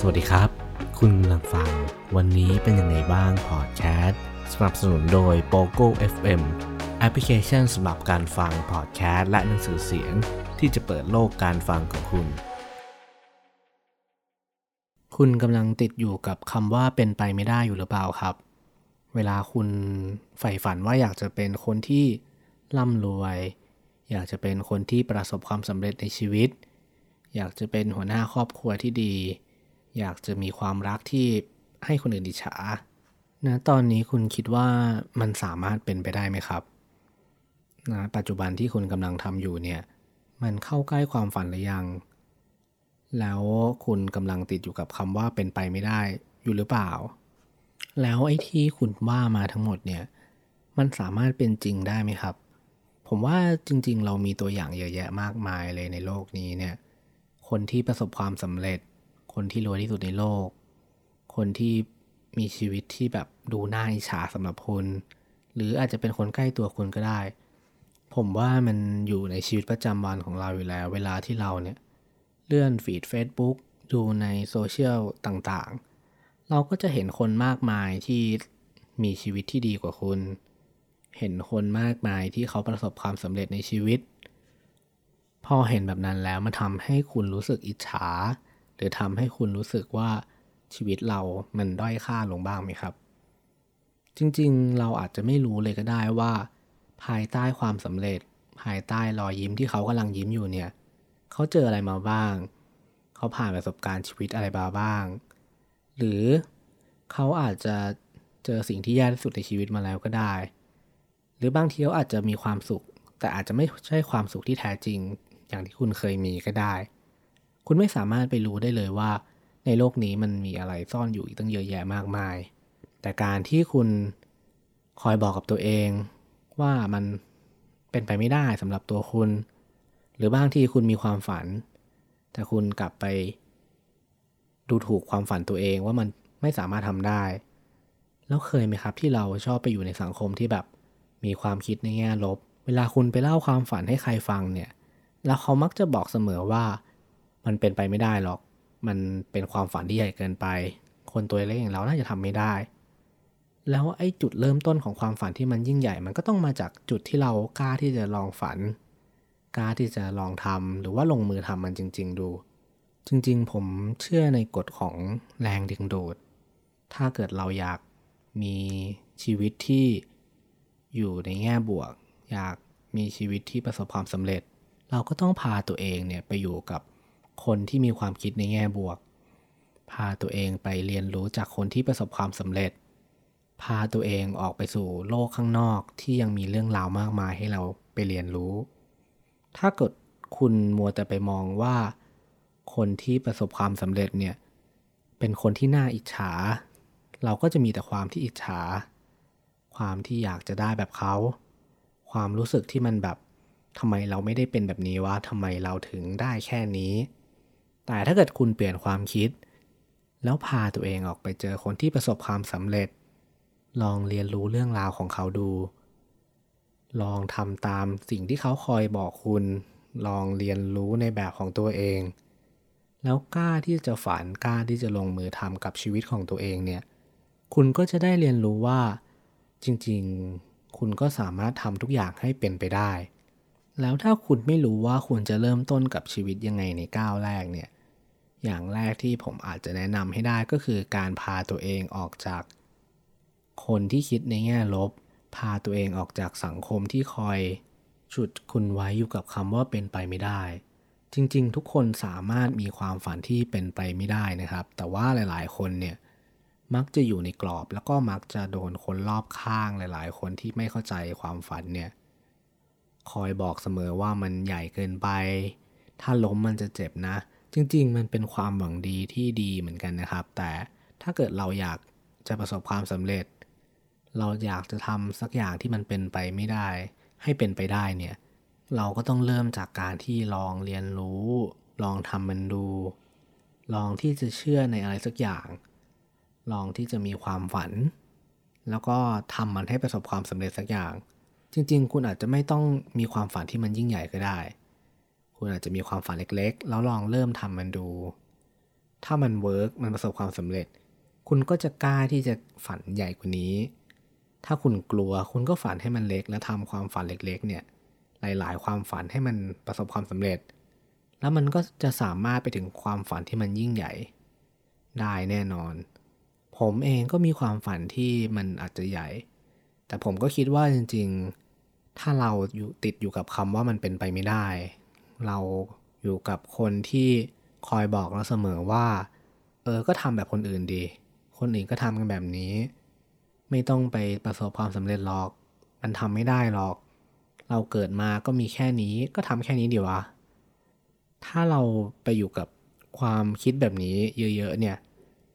[0.00, 0.50] สวัสดีครับ
[0.98, 1.70] คุณกำลังฟัง
[2.16, 4.20] วันนี้เป็นยังไงบ้างพอดแคสต์
[4.52, 6.40] สนับสนุนโดย POGO FM
[6.98, 10.12] แอปพลิเคชันสำหรับการฟังพอดแคสต์และหนังสือเสียง
[10.58, 12.26] ที่จะเปิดโลกการฟังของคุณ
[15.16, 18.34] คุณกำลังติดอยู่กับคำว่าเป็นไปไม่ได้อยู่หรือเปล่าครับ
[19.14, 19.68] เวลาคุณ
[20.38, 22.06] ใฝ่ฝันว่าอยากจะเป็นคนที่
[22.76, 23.38] ร่ำรวย
[24.10, 26.48] อยากจะเป็นคนที่ประสบความสำเร็จในชีวิต
[27.36, 29.14] อยากจะเป็นหัวหน้าครอบครัวที่ดี
[29.98, 31.26] อยากจะมีความรักที่
[31.84, 32.54] ให้คนอื่นอิจฉา
[33.46, 34.66] นะตอนนี้คุณคิดว่า
[35.20, 36.62] มันสามารถเป็นไปได้ไหมครับ
[37.92, 39.80] นะปัจจุบันที่คุณกำลังทำอยู่เนี่ย
[40.42, 41.84] มันเข้าใกล้ความฝันหรือยัง
[43.20, 43.40] แล้ว
[43.84, 46.00] คุณกำลังติดอยู่กับคำว่าเป็นไปไม่ได้
[46.42, 46.90] อยู่หรือเปล่า
[48.02, 50.02] แล้วไอ้ที่คุณว่ามาทั้งหมดเนี่ย
[50.78, 52.34] มันสามารถเป็นจริงได้ไหมครับ
[53.08, 53.36] ผมว่า
[53.68, 56.74] จริง ๆ เรามีตัวอย่างเยอะแยะมากมายเลยในโลกนี้เนี่ย
[57.48, 58.80] คนที่ประสบความสำเร็จ
[59.40, 60.46] คนที่รวยที่สุดในโลก
[61.36, 61.74] คนที่
[62.38, 64.84] มีชีวิตที่แบบดูน่าอิจฉาสำหรับคุณ
[65.54, 67.20] หรืออาจจะเป็นคนใกล้ตัวคุณก็ได้
[68.14, 71.78] ผมว่ามันอยู่ในชีวิตประจำวันของเราอยู่แล้ว เวลาที่เราเนี่ย
[72.46, 73.56] เลื่อนฟีด Facebook
[73.92, 78.22] ดูในโซเชียลต่างๆ เราก็จะเห็นคนมากมายที่
[79.02, 80.18] มีชีวิตที่ดีกว่าคุณ
[81.18, 84.00] เห็นคนมากมายที่เขาประสบความสำเร็จในชีวิต
[85.46, 88.08] พอเห็นแบบนั้นแล้วมันทำให้คุณรู้สึกอิจฉา
[88.78, 90.10] หรือทำให้คุณรู้สึกว่า
[90.74, 91.20] ชีวิตเรา
[91.58, 92.94] มันด้อยค่าลงบ้างไหมครับ
[94.18, 96.32] จริงๆ เราอาจจะไม่รู้เลยก็ได้ว่า
[97.04, 98.20] ภายใต้ความสำเร็จ
[98.62, 100.70] ภายใต้รอยยิ้มที่เขากำลังยิ้มอยู่เนี่ย
[101.32, 102.32] เขาเจออะไรมาบ้าง
[103.16, 105.04] เขาผ่านประสบการณ์ชีวิตอะไรมาบ้าง
[105.96, 106.22] หรือ
[107.12, 107.76] เขาอาจจะ
[108.44, 110.32] เจอสิ่งที่แย่ที่สุดในชีวิตมาแล้วก็ได้
[111.38, 112.82] หรือบางทีเขาอาจจะมีความสุข
[113.18, 114.98] แต่อาจจะไม่ใช่ความสุขที่แท้จริง
[115.48, 116.74] อย่างที่คุณเคยมีก็ได้
[117.70, 119.10] คุณไม่สามารถไปรู้ได้เลยว่า
[119.66, 122.36] ในโลกนี้มันมีอะไรซ่อนอยู่อีกตั้งเยอะแยะมากมาย
[123.02, 123.88] แต่การที่คุณ
[125.02, 125.88] คอยบอกกับตัวเอง
[126.60, 127.04] ว่ามัน
[127.90, 129.30] เป็นไปไม่ได้สำหรับตัวคุณ
[130.16, 131.46] หรือบางทีคุณมีความฝัน
[132.32, 133.04] แต่คุณกลับไป
[134.68, 136.08] ดูถูกความฝันตัวเองว่ามัน
[136.42, 137.22] ไม่สามารถทำได้
[138.28, 140.64] แล้วเคยไหมครับที่เราชอบไปอยู่ในสังคมที่แบบ
[141.24, 144.70] มีความคิดในแง่ลบ เวลาคุณไปเล่าความฝันให้ใครฟังเนี่ย
[145.26, 146.64] แล้วเขามักจะบอกเสมอว่า
[147.48, 148.40] มันเป็นไปไม่ได้หรอก
[148.86, 148.98] มัน
[149.32, 150.46] เป็นความฝันที่ใหญ่เกินไป
[151.12, 152.52] คนตัวเล็กอย่างเราน่าจะทำไม่ได้
[153.70, 158.58] แล้วไอ้จุดเริ่มต้นของความฝันที่มันยิ่งใหญ่ มันก็ต้องมาจากจุดที่เรากล้าที่จะลองฝัน
[159.56, 162.28] กล้าที่จะลองทำหรือว่าลงมือทำมันจริง ๆ ดู
[163.08, 163.64] จริง ๆ ผม
[164.00, 164.96] เชื่อในกฎของ
[165.40, 166.16] แรงดึงดูด
[166.94, 167.78] ถ้าเกิดเราอยาก
[168.42, 168.56] มี
[169.22, 169.86] ชีวิตที่
[170.96, 171.92] อยู่ในแง่บวก
[172.32, 172.56] อยาก
[172.96, 174.42] มีชีวิตที่ประสบความสำเร็จ
[174.90, 176.80] เราก็ต้องพาตัวเองเนี่ยไปอยู่กับ
[177.44, 178.98] คนที่มีความคิดในแง่บวก
[179.90, 182.72] พาตัวเองไปเรียนรู้จากคนที่ประสบความสำเร็จ
[183.62, 187.62] พาตัวเองออกไปสู่โลกข้างนอกที่ยังมีเรื่องราวมากมายให้เรา
[187.94, 188.54] ไปเรียนรู้
[189.58, 189.92] ถ้าเกิด
[190.36, 191.76] คุณมัวแต่ไปมองว่า
[192.74, 194.34] คนที่ประสบความสำเร็จเนี่ย
[195.18, 196.32] เป็นคนที่น่าอิจฉา
[197.24, 198.60] เราก็จะมีแต่ความที่อิจฉา
[199.76, 201.14] ความที่อยากจะได้แบบเขา
[202.10, 203.16] ความรู้สึกที่มันแบบ
[203.78, 206.92] ทำไมเราไม่ได้เป็นแบบนี้วะทำไมเราถึงได้แค่นี้
[207.88, 209.30] แต่ถ้าเกิดคุณเปลี่ยนความคิด
[210.24, 212.88] แล้วพาตัวเองออกไปเจอคนที่ประสบความสำเร็จ
[213.82, 215.50] ลองเรียนรู้เรื่องราวของเขาดู
[217.02, 219.44] ลองทำตามสิ่งที่เขาคอยบอกคุณ
[220.06, 222.00] ลองเรียนรู้ในแบบของตัวเอง
[223.04, 226.82] แล้วกล้าที่จะฝันกล้าที่จะลงมือทำกับชีวิตของตัวเองเนี่ย
[227.54, 228.80] คุณก็จะได้เรียนรู้ว่า
[229.64, 232.92] จริงๆ คุณก็สามารถทำทุกอย่างให้เป็นไปได้
[233.80, 237.68] แล้วถ้าคุณไม่รู้ว่าคุณจะเริ่มต้นกับชีวิตยังไงในก้าวแรกเนี่ย
[238.44, 242.42] อย่างแรกที่ผมอาจจะแนะนำให้ได้ก็คือการพาตัวเองออกจาก
[243.66, 244.90] คนที่คิดในแง่ลบ
[245.36, 247.38] พาตัวเองออกจากสังคมที่คอย
[248.14, 250.42] ฉุดคุณไว้อยู่กับคำว่าเป็นไปไม่ได้
[251.14, 255.96] จริงๆ ทุกคนสามารถมีความฝันที่เป็นไปไม่ได้นะครับ แต่ว่าหลายๆ คนเนี่ย
[256.74, 261.90] มักจะอยู่ในกรอบแล้วก็มักจะโดนคนรอบข้างหลายๆ คนที่ไม่เข้าใจความฝันเนี่ย
[263.10, 265.08] คอยบอกเสมอว่ามันใหญ่เกินไป
[266.00, 267.16] ถ้าล้มมันจะเจ็บนะ
[267.54, 270.50] จริง ๆ มันเป็นความหวังดีที่ดีเหมือนกันนะครับ แต่
[271.02, 271.78] ถ้าเกิดเราอยาก
[272.28, 273.26] จะประสบความสำเร็จ
[274.18, 276.68] เราอยากจะทำสักอย่างที่มันเป็นไปไม่ได้
[277.22, 278.16] ให้เป็นไปได้เนี่ย
[278.76, 281.26] เราก็ต้องเริ่มจากการที่ลองเรียนรู้
[281.82, 282.66] ลองทำมันดู
[283.74, 285.46] ลองที่จะเชื่อในอะไรสักอย่าง
[286.52, 287.72] ลองที่จะมีความฝัน
[288.70, 288.98] แล้วก็
[289.34, 290.92] ทำมันให้ประสบความสำเร็จสักอย่าง
[291.52, 292.64] จริง ๆ คุณอาจจะไม่ต้อง
[292.98, 294.38] มีความฝันที่มันยิ่งใหญ่ก็ได้
[295.38, 297.88] คุณอาจจะมีความฝันเล็กๆ แล้วลองเริ่มทำมันดู
[299.04, 300.66] ถ้ามัน work มันประสบความสำเร็จ
[301.28, 302.34] คุณก็จะกล้าที่จะ
[302.66, 303.54] ฝันใหญ่กว่านี้
[304.44, 307.62] ถ้าคุณกลัวคุณก็ฝันให้มันเล็ก และทำความฝันเล็ก ๆ เนี่ย
[308.20, 309.36] หลาย ๆ ความฝันให้มัน
[309.66, 310.38] ประสบความสำเร็จ
[311.20, 313.92] แล้วมันก็จะสามารถไปถึงความฝันที่มันยิ่งใหญ่
[315.00, 315.74] ได้แน่นอน
[316.58, 319.08] ผมเองก็มีความฝันที่มันอาจจะใหญ่
[319.86, 321.08] แต่ผมก็คิดว่าจริง
[321.54, 324.46] ๆ ถ้าเราอยู่ติดอยู่กับคำว่ามันเป็นไปไม่ได้
[325.26, 325.38] เรา
[326.02, 327.10] อยู่กับคนที่
[327.68, 328.86] คอยบอกเราเสมอว่า
[329.64, 330.82] เออ ก็ทำแบบคนอื่นดี
[331.38, 332.52] คนอื่นก็ทำกันแบบนี้
[333.50, 335.30] ไม่ต้องไปประสบความสำเร็จหรอก
[335.82, 336.76] มันทำไม่ได้หรอก
[337.50, 340.00] เราเกิดมาก็มีแค่นี้ ก็ทำแค่นี้ดีวะ
[341.24, 341.60] ถ้าเรา
[342.02, 342.48] ไปอยู่กับ
[342.98, 343.96] ความคิดแบบนี้
[344.36, 344.76] เยอะๆเนี่ย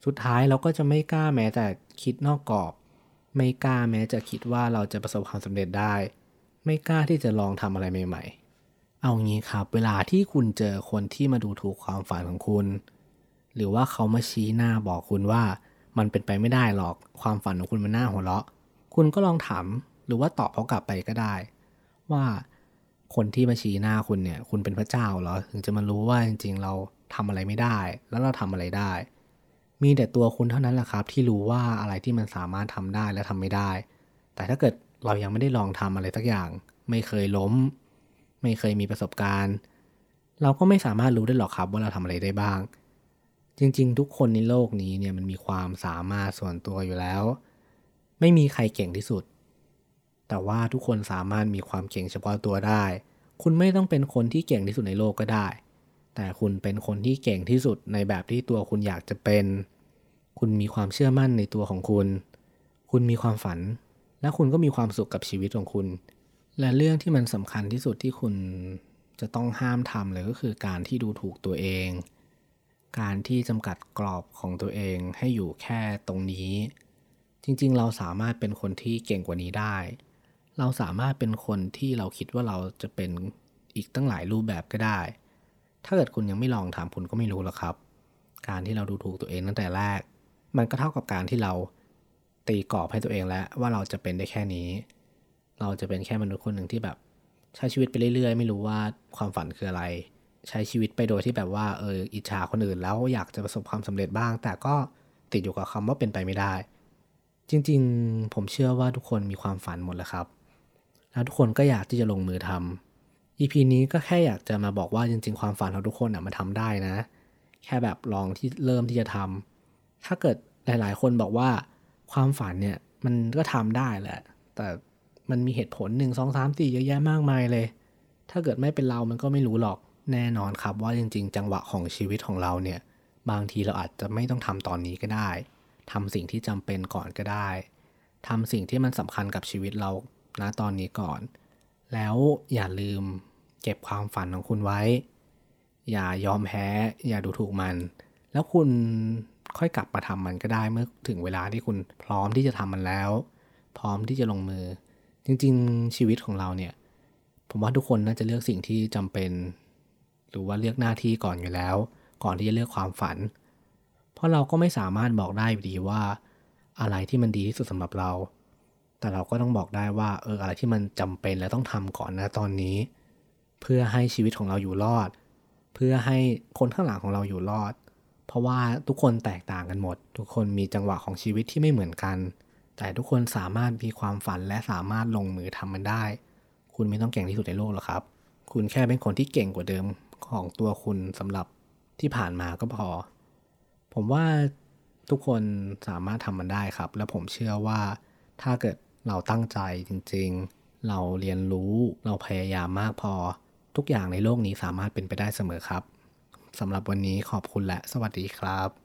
[0.05, 1.65] สุดท้ายเราก็จะไม่กล้าแม้แต่
[2.03, 2.73] คิดนอกกรอบ
[3.35, 5.93] ไม่กล้าแม้จะคิดว่าเราจะประสบความสำเร็จได้
[6.65, 8.42] ไม่กล้าที่จะลองทำอะไรใหม่ ๆ
[9.05, 12.65] เอางี้ครับ เวลาที่คุณเจอคนที่มาดูถูกความฝันของคุณ
[13.55, 15.43] หรือว่าเขามาชี้หน้าบอกคุณว่า
[15.97, 18.45] มันเป็นไปไม่ได้หรอกความฝันของคุณมันน่าหัวเราะ
[18.95, 19.65] คุณก็ลองถาม
[20.05, 21.33] หรือว่าตอบเขากลับไปก็ได้
[22.11, 22.23] ว่า
[23.15, 26.73] คนที่มาชี้หน้าคุณเนี่ย คุณเป็นพระเจ้าเหรอถึงจะมารู้ว่าจริง ๆ เรา
[27.15, 27.77] ทำอะไรไม่ได้
[28.09, 28.91] แล้วเราทำอะไรได้
[29.81, 33.69] มีแต่ตัวคุณเท่านั้นแหละครับ ที่รู้ว่าอะไรที่มันสามารถทำได้และทำไม่ได้
[34.35, 34.73] แต่ถ้าเกิด
[35.05, 36.49] เรายังไม่ได้ลองทำอะไรสักอย่าง
[36.89, 37.53] ไม่เคยล้ม
[38.43, 39.55] ไม่เคยมีประสบการณ์
[40.41, 42.59] เราก็ไม่สามารถรู้ได้หรอกครับว่าเราทำอะไรได้บ้าง
[43.59, 47.23] จริงๆ ทุกคนในโลกนี้เนี่ยมันมีความสามารถส่วนตัวอยู่แล้ว
[48.19, 49.23] ไม่มีใครเก่งที่สุด
[50.29, 52.83] แต่ว่าทุกคนสามารถมีความเก่งเฉพาะตัวได้
[53.41, 55.47] คุณไม่ต้องเป็นคนที่เก่งที่สุดในโลกก็ได้
[56.15, 59.45] แต่คุณเป็นคนที่เก่งที่สุดในแบบที่ตัวคุณอยากจะเป็น
[60.39, 62.07] คุณมีความเชื่อมั่นในตัวของคุณ
[62.91, 63.59] คุณมีความฝัน
[64.21, 65.87] และคุณก็มีความสุขกับชีวิตของคุณ
[66.59, 68.35] และเรื่องที่มันสำคัญที่สุดที่คุณ
[69.19, 71.89] จะต้องห้ามทำเลยก็คือการที่ดูถูกตัวเอง
[72.99, 76.51] การที่จำกัดกรอบของตัวเองให้อยู่แค่ตรงนี้
[77.43, 79.75] จริงๆ เราสามารถเป็นคนที่เก่งกว่านี้ได้
[80.59, 83.11] เราสามารถเป็นคนที่เราคิดว่าเราจะเป็น
[83.75, 84.99] อีกตั้งหลายรูปแบบก็ได้
[85.85, 87.75] ถ้าเกิดคุณยังไม่ลองทำคุณก็ไม่รู้หรอกครับ
[88.49, 89.99] การที่เราดูถูกตัวเองตั้งแต่แรก
[90.57, 91.53] มันก็เท่ากับการที่เรา
[92.47, 94.67] ตีกรอบให้ตัวเองแล้วว่าเราจะเป็นได้แค่นี้
[95.59, 96.97] เราจะเป็นแค่มนุษย์คนหนึ่งที่แบบ
[97.55, 98.79] ใช้ชีวิตไปเรื่อยๆ ไม่รู้ว่า
[99.17, 99.83] ความฝันคืออะไร
[100.49, 104.75] ใช้ชีวิตไปโดยที่แบบว่าเอออิจฉาคนอื่น แล้วอยากจะประสบความสำเร็จบ้าง แต่ก็
[105.31, 106.53] ติดอยู่กับคำว่าเป็นไปไม่ได้
[107.49, 110.25] จริงๆ ผมเชื่อว่าทุกคนมีความฝันหมดแหละครับ
[111.11, 116.95] แล้วทุกคนก็อยากที่จะลงมือทำ EP นี้ก็แค่อยากจะมาบอกว่าจริง ๆ ความฝันของทุกคนอะมันทำได้นะ
[117.63, 121.49] แค่แบบลองที่เริ่มที่จะทำถ้าเกิดหลาย ๆ คนบอกว่า
[122.13, 124.19] ความฝันเนี่ยมันก็ทำได้แหละ
[124.55, 124.67] แต่
[125.29, 127.65] มันมีเหตุผลหนึ่งสองสามสี่เยอะแยะมากมายเลย
[128.31, 129.77] ถ้าเกิดไม่เป็นเรามันก็ไม่รู้หรอก
[130.13, 132.79] แน่นอนครับว่าจริง ๆ จังหวะของชีวิตของเราเนี่ย
[133.29, 135.29] บางทีเราอาจจะไม่ต้องทำตอนนี้ก็ได้
[135.91, 137.49] ทำสิ่งที่จำเป็นก่อนก็ได้
[138.27, 139.91] ทำสิ่งที่มันสำคัญกับชีวิตเรา
[140.41, 141.19] ณตอนนี้ก่อน
[141.93, 142.15] แล้ว
[142.53, 143.03] อย่าลืม
[143.63, 144.81] เก็บความฝันของคุณไว้
[145.91, 146.67] อย่ายอมแพ้
[147.07, 147.75] อย่าดูถูกมัน
[148.31, 148.69] แล้วคุณ
[149.57, 153.09] ค่อยกลับมาทำมันก็ได้เมื่อถึงเวลาที่คุณพร้อมที่จะทำมันแล้ว
[153.77, 154.65] พร้อมที่จะลงมือ
[155.25, 156.73] จริง ๆ ชีวิตของเราเนี่ย
[157.49, 159.31] ผมว่าทุกคนน่าจะเลือกสิ่งที่จำเป็น
[160.29, 161.75] หรือว่าเลือกหน้าที่ก่อนอยู่แล้ว
[162.23, 163.17] ก่อนที่จะเลือกความฝัน
[164.13, 166.01] เพราะเราก็ไม่สามารถบอกได้อดีว่า
[166.81, 168.11] อะไรที่มันดีที่สุดสำหรับเรา
[168.99, 172.77] แต่เราก็ต้องบอกได้ว่าเอออะไรที่มันจำเป็นและต้องทำก่อนนะตอนนี้
[173.61, 175.09] เพื่อให้ชีวิตของเราอยู่รอด
[175.73, 176.17] เพื่อให้
[176.59, 177.73] คนข้างหลังของเราอยู่รอด
[178.27, 182.17] เพราะว่าทุกคนแตกต่างกันหมด ทุกคนมีจังหวะของชีวิตที่ไม่เหมือนกัน
[182.77, 186.03] แต่ทุกคนสามารถมีความฝันและสามารถลงมือทำมันได้
[186.75, 188.01] คุณไม่ต้องเก่งที่สุดในโลกหรอกครับ
[188.51, 189.85] คุณแค่เป็นคนที่เก่งกว่าเดิม
[190.27, 191.45] ของตัวคุณสำหรับ
[191.99, 192.87] ที่ผ่านมาก็พอ
[193.93, 194.25] ผมว่า
[195.09, 195.41] ทุกคน
[195.87, 197.79] สามารถทำมันได้ครับ และผมเชื่อว่า
[198.41, 198.75] ถ้าเกิด
[199.07, 201.73] เราตั้งใจจริง ๆ เราเรียนรู้
[202.05, 203.13] เราพยายามมากพอ
[203.75, 205.83] ทุกอย่างในโลกนี้สามารถเป็นไปได้เสมอครับ
[206.59, 208.73] สำหรับวันนี้ขอบคุณและสวัสดีครับ